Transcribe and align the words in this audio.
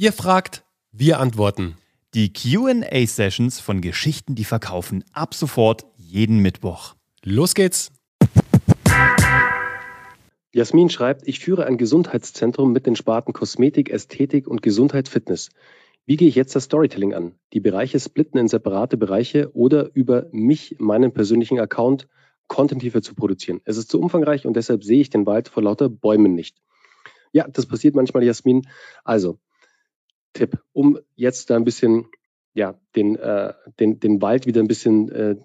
Ihr 0.00 0.14
fragt, 0.14 0.64
wir 0.92 1.20
antworten. 1.20 1.76
Die 2.14 2.32
QA-Sessions 2.32 3.60
von 3.60 3.82
Geschichten, 3.82 4.34
die 4.34 4.44
verkaufen, 4.44 5.04
ab 5.12 5.34
sofort 5.34 5.84
jeden 5.98 6.38
Mittwoch. 6.38 6.94
Los 7.22 7.54
geht's! 7.54 7.92
Jasmin 10.54 10.88
schreibt, 10.88 11.28
ich 11.28 11.40
führe 11.40 11.66
ein 11.66 11.76
Gesundheitszentrum 11.76 12.72
mit 12.72 12.86
den 12.86 12.96
Sparten 12.96 13.34
Kosmetik, 13.34 13.90
Ästhetik 13.90 14.48
und 14.48 14.62
Gesundheit, 14.62 15.06
Fitness. 15.06 15.50
Wie 16.06 16.16
gehe 16.16 16.28
ich 16.28 16.34
jetzt 16.34 16.56
das 16.56 16.64
Storytelling 16.64 17.12
an? 17.12 17.34
Die 17.52 17.60
Bereiche 17.60 18.00
splitten 18.00 18.40
in 18.40 18.48
separate 18.48 18.96
Bereiche 18.96 19.54
oder 19.54 19.90
über 19.92 20.28
mich, 20.32 20.76
meinen 20.78 21.12
persönlichen 21.12 21.60
Account, 21.60 22.08
Content 22.46 22.80
hierfür 22.80 23.02
zu 23.02 23.14
produzieren. 23.14 23.60
Es 23.66 23.76
ist 23.76 23.90
zu 23.90 24.00
umfangreich 24.00 24.46
und 24.46 24.54
deshalb 24.54 24.82
sehe 24.82 25.02
ich 25.02 25.10
den 25.10 25.26
Wald 25.26 25.50
vor 25.50 25.62
lauter 25.62 25.90
Bäumen 25.90 26.34
nicht. 26.34 26.56
Ja, 27.32 27.46
das 27.46 27.66
passiert 27.66 27.94
manchmal, 27.94 28.24
Jasmin. 28.24 28.66
Also, 29.04 29.38
Tipp, 30.32 30.58
um 30.72 30.98
jetzt 31.16 31.50
da 31.50 31.56
ein 31.56 31.64
bisschen, 31.64 32.06
ja, 32.54 32.80
den, 32.96 33.16
äh, 33.16 33.52
den, 33.78 34.00
den 34.00 34.22
Wald 34.22 34.46
wieder 34.46 34.60
ein 34.60 34.68
bisschen 34.68 35.10
äh, 35.10 35.36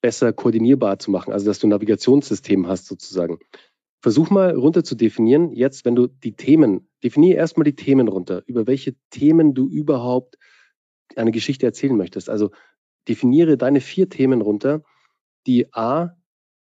besser 0.00 0.32
koordinierbar 0.32 0.98
zu 0.98 1.10
machen, 1.10 1.32
also 1.32 1.46
dass 1.46 1.58
du 1.58 1.66
ein 1.66 1.70
Navigationssystem 1.70 2.66
hast 2.66 2.86
sozusagen. 2.86 3.38
Versuch 4.02 4.30
mal 4.30 4.54
runter 4.54 4.82
zu 4.82 4.94
definieren, 4.94 5.52
jetzt, 5.52 5.84
wenn 5.84 5.94
du 5.94 6.06
die 6.06 6.32
Themen, 6.32 6.88
definiere 7.04 7.36
erstmal 7.36 7.64
die 7.64 7.74
Themen 7.74 8.08
runter, 8.08 8.42
über 8.46 8.66
welche 8.66 8.94
Themen 9.10 9.52
du 9.52 9.68
überhaupt 9.68 10.38
eine 11.16 11.32
Geschichte 11.32 11.66
erzählen 11.66 11.96
möchtest. 11.96 12.30
Also 12.30 12.50
definiere 13.08 13.58
deine 13.58 13.80
vier 13.80 14.08
Themen 14.08 14.40
runter, 14.40 14.82
die 15.46 15.72
A, 15.74 16.16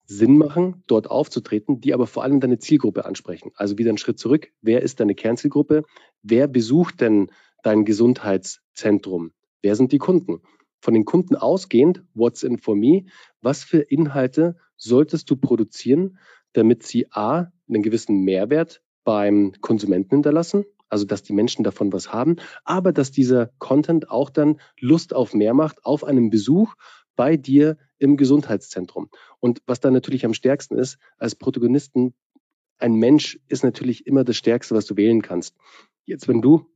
Sinn 0.08 0.38
machen, 0.38 0.84
dort 0.88 1.12
aufzutreten, 1.12 1.82
die 1.82 1.94
aber 1.94 2.08
vor 2.08 2.24
allem 2.24 2.40
deine 2.40 2.60
Zielgruppe 2.60 3.06
ansprechen. 3.06 3.52
Also 3.56 3.78
wieder 3.78 3.90
einen 3.90 3.98
Schritt 3.98 4.20
zurück. 4.20 4.48
Wer 4.62 4.82
ist 4.82 5.00
deine 5.00 5.16
Kernzielgruppe? 5.16 5.84
Wer 6.24 6.48
besucht 6.48 7.02
denn 7.02 7.30
dein 7.62 7.84
Gesundheitszentrum? 7.84 9.32
Wer 9.62 9.76
sind 9.76 9.92
die 9.92 9.98
Kunden? 9.98 10.42
Von 10.80 10.94
den 10.94 11.06
Kunden 11.06 11.36
ausgehend, 11.36 12.04
what's 12.14 12.44
in 12.44 12.58
for 12.58 12.76
me? 12.76 13.06
Was 13.42 13.64
für 13.64 13.80
Inhalte 13.80 14.56
solltest 14.78 15.30
du 15.30 15.36
produzieren, 15.36 16.18
damit 16.54 16.84
sie 16.84 17.08
A, 17.12 17.52
einen 17.68 17.84
gewissen 17.84 18.22
Mehrwert 18.22 18.82
beim 19.04 19.54
Konsumenten 19.60 20.16
hinterlassen, 20.16 20.66
also 20.88 21.06
dass 21.06 21.24
die 21.24 21.34
Menschen 21.34 21.64
davon 21.64 21.92
was 21.92 22.14
haben, 22.14 22.38
aber 22.64 22.94
dass 22.94 23.12
dieser 23.12 23.52
Content 23.58 24.10
auch 24.10 24.30
dann 24.30 24.62
Lust 24.80 25.14
auf 25.14 25.34
mehr 25.34 25.54
macht, 25.54 25.84
auf 25.84 26.04
einen 26.06 26.30
Besuch 26.30 26.76
bei 27.16 27.36
dir 27.36 27.78
im 28.00 28.18
Gesundheitszentrum. 28.18 29.10
Und 29.40 29.62
was 29.66 29.80
da 29.80 29.92
natürlich 29.92 30.26
am 30.26 30.34
stärksten 30.34 30.78
ist, 30.78 30.98
als 31.18 31.36
Protagonisten, 31.36 32.14
ein 32.78 32.94
Mensch 32.94 33.40
ist 33.48 33.64
natürlich 33.64 34.06
immer 34.06 34.24
das 34.24 34.38
Stärkste, 34.38 34.76
was 34.76 34.86
du 34.86 34.96
wählen 34.98 35.22
kannst. 35.22 35.56
Jetzt, 36.06 36.28
wenn 36.28 36.42
du 36.42 36.68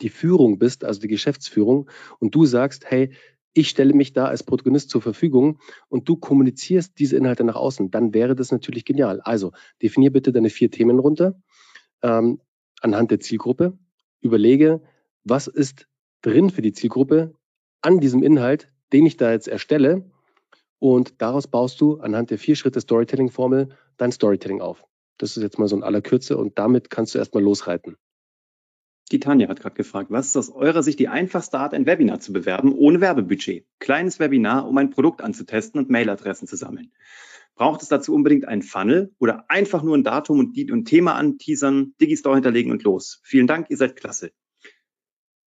die 0.00 0.08
Führung 0.08 0.58
bist, 0.58 0.84
also 0.84 1.00
die 1.00 1.08
Geschäftsführung, 1.08 1.88
und 2.18 2.34
du 2.34 2.44
sagst, 2.44 2.90
hey, 2.90 3.12
ich 3.52 3.70
stelle 3.70 3.94
mich 3.94 4.12
da 4.12 4.26
als 4.26 4.42
Protagonist 4.42 4.90
zur 4.90 5.00
Verfügung 5.00 5.58
und 5.88 6.08
du 6.08 6.16
kommunizierst 6.16 6.98
diese 6.98 7.16
Inhalte 7.16 7.42
nach 7.42 7.56
außen, 7.56 7.90
dann 7.90 8.12
wäre 8.12 8.34
das 8.34 8.52
natürlich 8.52 8.84
genial. 8.84 9.20
Also 9.22 9.52
definier 9.82 10.12
bitte 10.12 10.30
deine 10.30 10.50
vier 10.50 10.70
Themen 10.70 10.98
runter 10.98 11.40
ähm, 12.02 12.40
anhand 12.82 13.10
der 13.10 13.20
Zielgruppe. 13.20 13.78
Überlege, 14.20 14.82
was 15.24 15.46
ist 15.46 15.88
drin 16.20 16.50
für 16.50 16.60
die 16.60 16.72
Zielgruppe 16.72 17.34
an 17.80 17.98
diesem 17.98 18.22
Inhalt, 18.22 18.68
den 18.92 19.06
ich 19.06 19.16
da 19.16 19.32
jetzt 19.32 19.48
erstelle. 19.48 20.10
Und 20.78 21.20
daraus 21.22 21.46
baust 21.46 21.80
du 21.80 22.00
anhand 22.00 22.30
der 22.30 22.38
vier 22.38 22.56
Schritte 22.56 22.80
Storytelling-Formel 22.80 23.70
dein 23.96 24.12
Storytelling 24.12 24.60
auf. 24.60 24.84
Das 25.18 25.36
ist 25.36 25.42
jetzt 25.42 25.58
mal 25.58 25.68
so 25.68 25.76
in 25.76 25.82
aller 25.82 26.02
Kürze 26.02 26.36
und 26.36 26.58
damit 26.58 26.90
kannst 26.90 27.14
du 27.14 27.18
erstmal 27.18 27.42
losreiten. 27.42 27.96
Die 29.12 29.20
Tanja 29.20 29.48
hat 29.48 29.60
gerade 29.60 29.76
gefragt, 29.76 30.10
was 30.10 30.26
ist 30.26 30.36
aus 30.36 30.50
eurer 30.50 30.82
Sicht 30.82 30.98
die 30.98 31.06
einfachste 31.08 31.58
Art, 31.58 31.74
ein 31.74 31.86
Webinar 31.86 32.18
zu 32.18 32.32
bewerben 32.32 32.72
ohne 32.72 33.00
Werbebudget? 33.00 33.64
Kleines 33.78 34.18
Webinar, 34.18 34.66
um 34.66 34.76
ein 34.78 34.90
Produkt 34.90 35.22
anzutesten 35.22 35.78
und 35.78 35.88
Mailadressen 35.88 36.48
zu 36.48 36.56
sammeln. 36.56 36.92
Braucht 37.54 37.82
es 37.82 37.88
dazu 37.88 38.12
unbedingt 38.12 38.46
einen 38.46 38.62
Funnel 38.62 39.14
oder 39.18 39.48
einfach 39.48 39.82
nur 39.82 39.96
ein 39.96 40.02
Datum 40.02 40.40
und, 40.40 40.58
ein 40.58 40.84
Thema 40.84 41.14
anteasern, 41.14 41.94
Digistore 42.00 42.34
hinterlegen 42.34 42.72
und 42.72 42.82
los? 42.82 43.20
Vielen 43.22 43.46
Dank, 43.46 43.70
ihr 43.70 43.76
seid 43.76 43.96
klasse. 43.96 44.32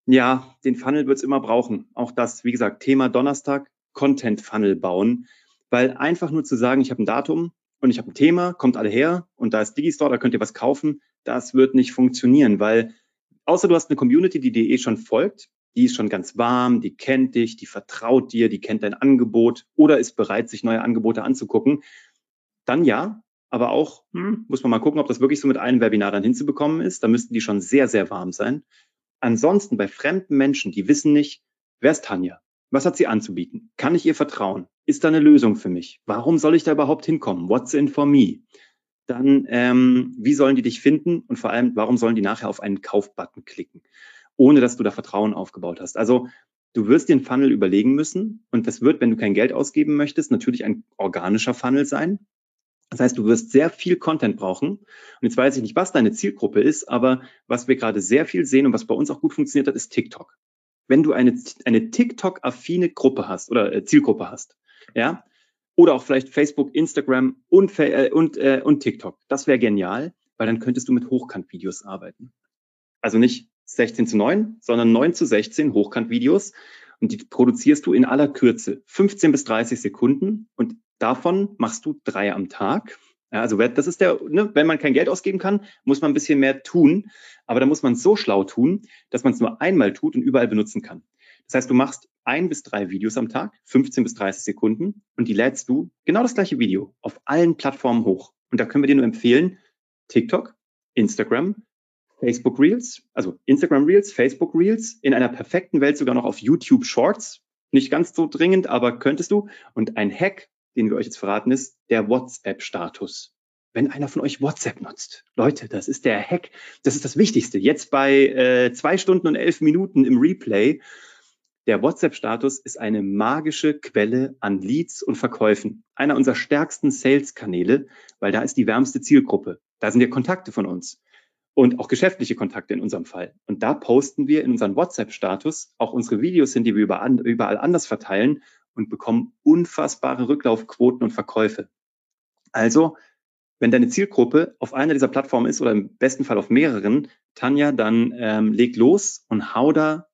Ja, 0.05 0.55
den 0.63 0.75
Funnel 0.75 1.05
wird 1.05 1.17
es 1.17 1.23
immer 1.23 1.41
brauchen. 1.41 1.89
Auch 1.93 2.11
das, 2.11 2.43
wie 2.43 2.51
gesagt, 2.51 2.81
Thema 2.81 3.09
Donnerstag, 3.09 3.69
Content-Funnel 3.93 4.75
bauen. 4.75 5.27
Weil 5.69 5.91
einfach 5.97 6.31
nur 6.31 6.43
zu 6.43 6.55
sagen, 6.55 6.81
ich 6.81 6.91
habe 6.91 7.03
ein 7.03 7.05
Datum 7.05 7.51
und 7.79 7.91
ich 7.91 7.97
habe 7.97 8.09
ein 8.09 8.15
Thema, 8.15 8.53
kommt 8.53 8.77
alle 8.77 8.89
her 8.89 9.27
und 9.35 9.53
da 9.53 9.61
ist 9.61 9.75
Digistore, 9.75 10.11
da 10.11 10.17
könnt 10.17 10.33
ihr 10.33 10.39
was 10.39 10.53
kaufen, 10.53 11.01
das 11.23 11.53
wird 11.53 11.75
nicht 11.75 11.91
funktionieren, 11.91 12.59
weil 12.59 12.95
außer 13.45 13.67
du 13.67 13.75
hast 13.75 13.89
eine 13.89 13.95
Community, 13.97 14.39
die 14.39 14.51
dir 14.51 14.65
eh 14.65 14.77
schon 14.77 14.97
folgt, 14.97 15.49
die 15.75 15.85
ist 15.85 15.95
schon 15.95 16.09
ganz 16.09 16.37
warm, 16.37 16.81
die 16.81 16.95
kennt 16.95 17.35
dich, 17.35 17.55
die 17.55 17.67
vertraut 17.67 18.33
dir, 18.33 18.49
die 18.49 18.59
kennt 18.59 18.83
dein 18.83 18.95
Angebot 18.95 19.65
oder 19.75 19.99
ist 19.99 20.15
bereit, 20.15 20.49
sich 20.49 20.63
neue 20.63 20.81
Angebote 20.81 21.23
anzugucken, 21.23 21.83
dann 22.65 22.83
ja, 22.83 23.23
aber 23.49 23.69
auch 23.71 24.03
hm, 24.13 24.45
muss 24.47 24.63
man 24.63 24.69
mal 24.71 24.79
gucken, 24.79 24.99
ob 24.99 25.07
das 25.07 25.19
wirklich 25.19 25.39
so 25.39 25.47
mit 25.47 25.57
einem 25.57 25.81
Webinar 25.81 26.11
dann 26.11 26.23
hinzubekommen 26.23 26.81
ist. 26.81 27.03
Da 27.03 27.07
müssten 27.07 27.33
die 27.33 27.41
schon 27.41 27.61
sehr, 27.61 27.87
sehr 27.87 28.09
warm 28.09 28.31
sein. 28.31 28.63
Ansonsten 29.19 29.75
bei 29.77 29.87
fremden 29.87 30.37
Menschen, 30.37 30.71
die 30.71 30.87
wissen 30.87 31.13
nicht, 31.13 31.41
wer 31.79 31.91
ist 31.91 32.05
Tanja? 32.05 32.41
Was 32.71 32.85
hat 32.85 32.97
sie 32.97 33.07
anzubieten? 33.07 33.71
Kann 33.77 33.95
ich 33.95 34.05
ihr 34.05 34.15
vertrauen? 34.15 34.67
Ist 34.85 35.03
da 35.03 35.07
eine 35.07 35.19
Lösung 35.19 35.55
für 35.55 35.69
mich? 35.69 36.01
Warum 36.05 36.37
soll 36.37 36.55
ich 36.55 36.63
da 36.63 36.71
überhaupt 36.71 37.05
hinkommen? 37.05 37.49
What's 37.49 37.73
in 37.73 37.87
for 37.87 38.05
me? 38.05 38.41
Dann, 39.07 39.47
ähm, 39.49 40.15
wie 40.19 40.35
sollen 40.35 40.55
die 40.55 40.61
dich 40.61 40.81
finden? 40.81 41.21
Und 41.21 41.37
vor 41.37 41.49
allem, 41.49 41.75
warum 41.75 41.97
sollen 41.97 42.15
die 42.15 42.21
nachher 42.21 42.47
auf 42.47 42.59
einen 42.59 42.81
Kaufbutton 42.81 43.43
klicken? 43.43 43.81
Ohne 44.35 44.61
dass 44.61 44.77
du 44.77 44.83
da 44.83 44.91
Vertrauen 44.91 45.33
aufgebaut 45.33 45.81
hast. 45.81 45.97
Also, 45.97 46.27
du 46.73 46.87
wirst 46.87 47.09
den 47.09 47.21
Funnel 47.21 47.51
überlegen 47.51 47.93
müssen. 47.93 48.45
Und 48.51 48.67
das 48.67 48.81
wird, 48.81 49.01
wenn 49.01 49.09
du 49.09 49.17
kein 49.17 49.33
Geld 49.33 49.51
ausgeben 49.51 49.95
möchtest, 49.95 50.29
natürlich 50.29 50.63
ein 50.63 50.83
organischer 50.97 51.55
Funnel 51.55 51.85
sein. 51.85 52.19
Das 52.91 52.99
heißt, 52.99 53.17
du 53.17 53.25
wirst 53.25 53.51
sehr 53.51 53.69
viel 53.69 53.97
Content 53.97 54.37
brauchen. 54.37 54.69
Und 54.69 54.87
jetzt 55.21 55.37
weiß 55.37 55.55
ich 55.57 55.61
nicht, 55.61 55.75
was 55.75 55.91
deine 55.91 56.11
Zielgruppe 56.11 56.61
ist, 56.61 56.89
aber 56.89 57.21
was 57.47 57.67
wir 57.67 57.75
gerade 57.75 58.01
sehr 58.01 58.25
viel 58.25 58.45
sehen 58.45 58.65
und 58.65 58.73
was 58.73 58.85
bei 58.85 58.95
uns 58.95 59.11
auch 59.11 59.21
gut 59.21 59.33
funktioniert 59.33 59.67
hat, 59.67 59.75
ist 59.75 59.89
TikTok. 59.89 60.37
Wenn 60.89 61.03
du 61.03 61.13
eine, 61.13 61.39
eine 61.63 61.91
TikTok-affine 61.91 62.89
Gruppe 62.89 63.29
hast 63.29 63.49
oder 63.49 63.73
äh, 63.73 63.83
Zielgruppe 63.85 64.29
hast, 64.29 64.57
ja, 64.93 65.23
oder 65.75 65.93
auch 65.93 66.03
vielleicht 66.03 66.27
Facebook, 66.27 66.75
Instagram 66.75 67.37
und, 67.47 67.79
äh, 67.79 68.09
und, 68.11 68.35
äh, 68.35 68.61
und 68.63 68.81
TikTok, 68.81 69.17
das 69.29 69.47
wäre 69.47 69.59
genial, 69.59 70.13
weil 70.37 70.47
dann 70.47 70.59
könntest 70.59 70.89
du 70.89 70.91
mit 70.91 71.09
Hochkant-Videos 71.09 71.85
arbeiten. 71.85 72.33
Also 72.99 73.17
nicht 73.17 73.49
16 73.65 74.07
zu 74.07 74.17
9, 74.17 74.57
sondern 74.59 74.91
9 74.91 75.13
zu 75.13 75.25
16 75.25 75.73
Hochkant-Videos 75.73 76.51
und 76.99 77.13
die 77.13 77.17
produzierst 77.17 77.85
du 77.85 77.93
in 77.93 78.03
aller 78.03 78.27
Kürze, 78.27 78.81
15 78.87 79.31
bis 79.31 79.45
30 79.45 79.79
Sekunden 79.79 80.49
und 80.55 80.75
Davon 80.99 81.55
machst 81.57 81.85
du 81.85 81.99
drei 82.03 82.33
am 82.33 82.49
Tag. 82.49 82.99
Ja, 83.31 83.41
also 83.41 83.57
das 83.57 83.87
ist 83.87 84.01
der, 84.01 84.19
ne, 84.27 84.49
wenn 84.55 84.65
man 84.65 84.79
kein 84.79 84.93
Geld 84.93 85.07
ausgeben 85.07 85.37
kann, 85.37 85.65
muss 85.83 86.01
man 86.01 86.11
ein 86.11 86.15
bisschen 86.15 86.39
mehr 86.39 86.63
tun. 86.63 87.11
Aber 87.45 87.59
da 87.59 87.65
muss 87.65 87.83
man 87.83 87.95
so 87.95 88.15
schlau 88.15 88.43
tun, 88.43 88.81
dass 89.09 89.23
man 89.23 89.33
es 89.33 89.39
nur 89.39 89.61
einmal 89.61 89.93
tut 89.93 90.15
und 90.15 90.21
überall 90.21 90.47
benutzen 90.47 90.81
kann. 90.81 91.03
Das 91.45 91.55
heißt, 91.55 91.69
du 91.69 91.73
machst 91.73 92.07
ein 92.23 92.49
bis 92.49 92.63
drei 92.63 92.89
Videos 92.89 93.17
am 93.17 93.29
Tag, 93.29 93.53
15 93.65 94.03
bis 94.03 94.13
30 94.13 94.43
Sekunden, 94.43 95.01
und 95.15 95.27
die 95.27 95.33
lädst 95.33 95.67
du 95.67 95.89
genau 96.05 96.21
das 96.21 96.35
gleiche 96.35 96.59
Video 96.59 96.93
auf 97.01 97.19
allen 97.25 97.57
Plattformen 97.57 98.05
hoch. 98.05 98.33
Und 98.51 98.59
da 98.59 98.65
können 98.65 98.83
wir 98.83 98.87
dir 98.87 98.95
nur 98.95 99.05
empfehlen, 99.05 99.57
TikTok, 100.09 100.55
Instagram, 100.93 101.55
Facebook 102.19 102.59
Reels, 102.59 103.03
also 103.13 103.39
Instagram 103.45 103.85
Reels, 103.85 104.11
Facebook 104.11 104.53
Reels, 104.53 104.99
in 105.01 105.13
einer 105.13 105.29
perfekten 105.29 105.81
Welt 105.81 105.97
sogar 105.97 106.13
noch 106.15 106.25
auf 106.25 106.39
YouTube 106.39 106.85
Shorts. 106.85 107.41
Nicht 107.71 107.91
ganz 107.91 108.13
so 108.13 108.27
dringend, 108.27 108.67
aber 108.67 108.99
könntest 108.99 109.31
du. 109.31 109.47
Und 109.73 109.97
ein 109.97 110.11
Hack, 110.11 110.49
den 110.79 110.89
wir 110.89 110.95
euch 110.95 111.05
jetzt 111.05 111.17
verraten, 111.17 111.51
ist 111.51 111.77
der 111.89 112.07
WhatsApp-Status. 112.07 113.35
Wenn 113.73 113.91
einer 113.91 114.07
von 114.07 114.21
euch 114.21 114.41
WhatsApp 114.41 114.81
nutzt, 114.81 115.25
Leute, 115.35 115.67
das 115.67 115.87
ist 115.89 116.05
der 116.05 116.21
Hack, 116.21 116.51
das 116.83 116.95
ist 116.95 117.03
das 117.05 117.17
Wichtigste. 117.17 117.59
Jetzt 117.59 117.91
bei 117.91 118.27
äh, 118.27 118.71
zwei 118.73 118.97
Stunden 118.97 119.27
und 119.27 119.35
elf 119.35 119.61
Minuten 119.61 120.05
im 120.05 120.17
Replay. 120.17 120.81
Der 121.67 121.83
WhatsApp-Status 121.83 122.59
ist 122.59 122.79
eine 122.79 123.03
magische 123.03 123.77
Quelle 123.77 124.35
an 124.39 124.61
Leads 124.61 125.03
und 125.03 125.15
Verkäufen. 125.15 125.83
Einer 125.95 126.15
unserer 126.15 126.35
stärksten 126.35 126.89
Sales-Kanäle, 126.89 127.87
weil 128.19 128.31
da 128.31 128.41
ist 128.41 128.55
die 128.55 128.65
wärmste 128.65 129.01
Zielgruppe. 129.01 129.59
Da 129.79 129.91
sind 129.91 130.01
ja 130.01 130.07
Kontakte 130.07 130.51
von 130.51 130.65
uns 130.65 131.01
und 131.53 131.77
auch 131.79 131.89
geschäftliche 131.89 132.35
Kontakte 132.35 132.73
in 132.73 132.79
unserem 132.79 133.03
Fall. 133.03 133.35
Und 133.45 133.61
da 133.63 133.73
posten 133.73 134.29
wir 134.29 134.43
in 134.45 134.51
unseren 134.51 134.77
WhatsApp-Status 134.77 135.73
auch 135.77 135.91
unsere 135.91 136.21
Videos 136.21 136.53
hin, 136.53 136.63
die 136.63 136.73
wir 136.73 136.83
überall 136.83 137.57
anders 137.57 137.85
verteilen 137.85 138.41
und 138.79 138.89
bekommen 138.89 139.33
unfassbare 139.43 140.27
Rücklaufquoten 140.27 141.03
und 141.03 141.11
Verkäufe. 141.11 141.69
Also, 142.51 142.97
wenn 143.59 143.71
deine 143.71 143.89
Zielgruppe 143.89 144.55
auf 144.59 144.73
einer 144.73 144.93
dieser 144.93 145.09
Plattformen 145.09 145.47
ist 145.47 145.61
oder 145.61 145.71
im 145.71 145.97
besten 145.97 146.23
Fall 146.23 146.37
auf 146.37 146.49
mehreren, 146.49 147.09
Tanja, 147.35 147.71
dann 147.71 148.13
ähm, 148.17 148.53
leg 148.53 148.75
los 148.77 149.25
und 149.27 149.53
hau 149.53 149.73
da 149.73 150.07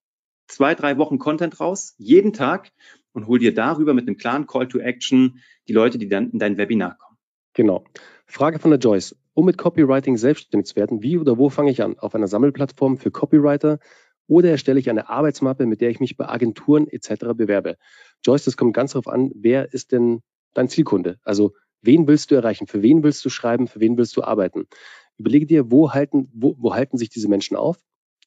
zwei, 0.48 0.76
drei 0.76 0.98
Wochen 0.98 1.20
Content 1.20 1.60
raus, 1.60 1.94
jeden 1.98 2.34
Tag 2.34 2.72
und 3.14 3.28
hol 3.28 3.40
dir 3.40 3.54
darüber 3.54 3.94
mit 3.94 4.08
einem 4.08 4.18
klaren 4.18 4.48
Call 4.48 4.68
to 4.68 4.80
Action 4.80 5.40
die 5.68 5.74
Leute, 5.74 5.98
die 5.98 6.10
dann 6.10 6.32
in 6.32 6.40
dein 6.40 6.58
Webinar 6.58 6.98
kommen. 6.98 7.18
Genau. 7.54 7.86
Frage 8.26 8.60
von 8.60 8.72
der 8.72 8.80
Joyce. 8.80 9.16
Um 9.34 9.46
mit 9.46 9.58
Copywriting 9.58 10.18
selbstständig 10.18 10.68
zu 10.68 10.76
werden, 10.76 11.04
wie 11.04 11.18
oder 11.18 11.38
wo 11.38 11.50
fange 11.50 11.70
ich 11.70 11.84
an? 11.84 12.00
Auf 12.00 12.16
einer 12.16 12.28
Sammelplattform 12.28 12.98
für 12.98 13.12
Copywriter, 13.12 13.80
Oder 14.28 14.50
erstelle 14.52 14.80
ich 14.80 14.90
eine 14.90 15.10
Arbeitsmappe, 15.10 15.66
mit 15.66 15.82
der 15.82 15.90
ich 15.90 16.00
mich 16.00 16.18
bei 16.18 16.28
Agenturen 16.28 16.88
etc. 16.88 17.34
bewerbe? 17.36 17.78
Joyce, 18.24 18.46
das 18.46 18.58
kommt 18.58 18.74
ganz 18.74 18.94
darauf 18.94 19.08
an, 19.08 19.32
wer 19.36 19.74
ist 19.74 19.92
denn 19.92 20.22
dein 20.54 20.68
Zielkunde? 20.68 21.20
Also 21.24 21.54
wen 21.82 22.08
willst 22.08 22.32
du 22.32 22.36
erreichen? 22.36 22.68
Für 22.68 22.82
wen 22.82 23.04
willst 23.04 23.24
du 23.24 23.30
schreiben? 23.30 23.68
Für 23.68 23.80
wen 23.80 23.98
willst 23.98 24.18
du 24.18 24.24
arbeiten? 24.24 24.68
Überlege 25.18 25.46
dir, 25.46 25.72
wo 25.72 25.94
halten, 25.94 26.30
wo, 26.34 26.56
wo 26.58 26.74
halten 26.74 26.98
sich 26.98 27.10
diese 27.10 27.30
Menschen 27.30 27.56
auf? 27.56 27.78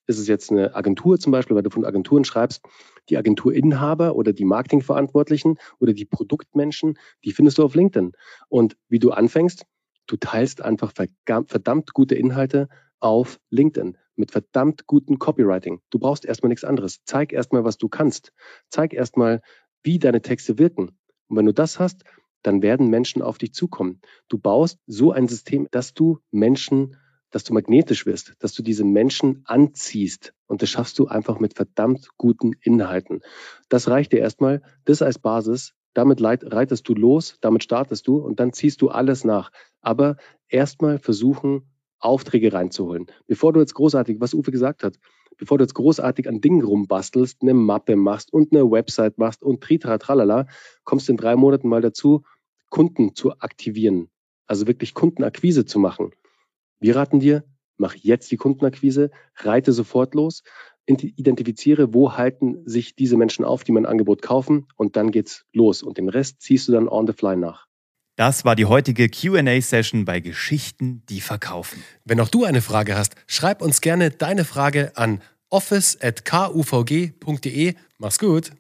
Ist 0.07 0.19
es 0.19 0.29
jetzt 0.29 0.51
eine 0.51 0.75
Agentur 0.75 1.19
zum 1.19 1.33
Beispiel, 1.33 1.55
weil 1.55 1.63
du 1.63 1.71
von 1.71 1.85
Agenturen 1.85 2.25
schreibst, 2.25 2.63
die 3.11 3.19
Agenturinhaber 3.19 4.17
oder 4.17 4.33
die 4.33 4.47
Marketingverantwortlichen 4.47 5.59
oder 5.81 5.93
die 5.93 6.07
Produktmenschen, 6.07 6.99
die 7.25 7.33
findest 7.33 7.59
du 7.59 7.65
auf 7.65 7.75
LinkedIn. 7.75 8.13
Und 8.49 8.79
wie 8.89 9.01
du 9.01 9.11
anfängst, 9.11 9.67
du 10.07 10.17
teilst 10.17 10.63
einfach 10.63 10.93
verdammt 10.95 11.93
gute 11.93 12.15
Inhalte 12.15 12.69
auf 13.01 13.39
LinkedIn 13.51 13.99
mit 14.19 14.31
verdammt 14.33 14.87
gutem 14.87 15.19
Copywriting. 15.19 15.81
Du 15.91 15.99
brauchst 15.99 16.25
erstmal 16.25 16.49
nichts 16.49 16.65
anderes. 16.65 17.01
Zeig 17.05 17.33
erstmal, 17.33 17.65
was 17.65 17.79
du 17.79 17.89
kannst. 17.89 18.33
Zeig 18.69 18.93
erstmal, 18.93 19.43
wie 19.83 19.99
deine 19.99 20.23
Texte 20.23 20.59
wirken. 20.59 20.99
Und 21.29 21.37
wenn 21.37 21.47
du 21.47 21.55
das 21.55 21.79
hast, 21.79 22.05
dann 22.43 22.63
werden 22.63 22.89
Menschen 22.89 23.23
auf 23.23 23.39
dich 23.39 23.53
zukommen. 23.53 24.01
Du 24.29 24.39
baust 24.39 24.79
so 24.87 25.13
ein 25.13 25.29
System, 25.29 25.69
dass 25.71 25.95
du 25.95 26.19
Menschen 26.31 26.97
dass 27.31 27.45
du 27.45 27.53
magnetisch 27.55 28.07
wirst, 28.07 28.35
dass 28.39 28.55
du 28.55 28.63
diese 28.63 28.85
Menschen 28.85 29.43
anziehst. 29.45 30.35
Und 30.47 30.63
das 30.63 30.71
schaffst 30.71 30.99
du 30.99 31.07
einfach 31.07 31.41
mit 31.41 31.55
verdammt 31.55 32.09
guten 32.17 32.53
Inhalten. 32.63 33.21
Das 33.69 33.89
reicht 33.89 34.13
dir 34.13 34.21
erstmal, 34.21 34.63
das 34.85 35.03
als 35.03 35.19
Basis. 35.19 35.75
Damit 35.95 36.23
reitest 36.23 36.89
du 36.89 36.95
los, 36.95 37.39
damit 37.41 37.65
startest 37.65 38.07
du 38.07 38.19
und 38.19 38.41
dann 38.41 38.53
ziehst 38.53 38.83
du 38.83 38.89
alles 38.89 39.25
nach. 39.25 39.51
Aber 39.81 40.17
erstmal 40.49 40.99
versuchen, 40.99 41.71
Aufträge 42.01 42.53
reinzuholen. 42.53 43.07
Bevor 43.27 43.53
du 43.53 43.61
jetzt 43.61 43.75
großartig, 43.75 44.21
was 44.21 44.35
Uwe 44.35 44.51
gesagt 44.51 44.83
hat, 44.83 44.99
bevor 45.37 45.59
du 45.59 45.65
jetzt 45.65 45.75
großartig 45.75 46.29
an 46.29 46.41
Dingen 46.41 46.63
rumbastelst, 46.63 47.43
eine 47.43 47.55
Mappe 47.55 47.97
machst 47.97 48.33
und 48.33 48.53
eine 48.53 48.71
Website 48.71 49.19
machst 49.19 49.43
und 49.43 49.61
tritra 49.63 49.99
tralala, 49.99 50.47
kommst 50.85 51.09
in 51.09 51.17
drei 51.17 51.37
Monaten 51.37 51.69
mal 51.69 51.81
dazu, 51.81 52.23
Kunden 52.71 53.15
zu 53.15 53.33
aktivieren. 53.39 54.11
Also 54.47 54.67
wirklich 54.67 54.95
Kundenakquise 54.95 55.65
zu 55.65 55.79
machen. 55.79 56.11
Wir 56.81 56.97
raten 56.97 57.21
dir, 57.21 57.45
mach 57.77 57.95
jetzt 57.95 58.31
die 58.31 58.37
Kundenakquise, 58.37 59.11
reite 59.37 59.73
sofort 59.73 60.15
los, 60.15 60.43
identifiziere, 60.87 61.93
wo 61.93 62.17
halten 62.17 62.63
sich 62.65 62.95
diese 62.97 63.17
Menschen 63.17 63.45
auf, 63.45 63.63
die 63.63 63.73
mein 63.73 63.87
Angebot 63.87 64.23
kaufen 64.23 64.67
und 64.77 64.97
dann 64.97 65.11
geht's 65.11 65.45
los 65.53 65.83
und 65.83 65.99
den 65.99 66.09
Rest 66.09 66.41
ziehst 66.41 66.69
du 66.69 66.73
dann 66.73 66.89
on 66.89 67.07
the 67.07 67.13
fly 67.13 67.37
nach. 67.37 67.68
Das 68.19 68.45
war 68.45 68.55
die 68.57 68.67
heutige 68.67 69.09
QA-Session 69.09 70.05
bei 70.05 70.19
Geschichten, 70.19 71.05
die 71.09 71.21
verkaufen. 71.21 71.85
Wenn 72.05 72.19
auch 72.19 72.29
du 72.29 72.43
eine 72.43 72.63
Frage 72.63 72.97
hast, 72.97 73.15
schreib 73.29 73.63
uns 73.63 73.81
gerne 73.81 74.11
deine 74.11 74.45
Frage 74.45 74.91
an 74.97 75.23
office.kuvg.de. 75.51 77.75
Mach's 77.99 78.19
gut. 78.19 78.51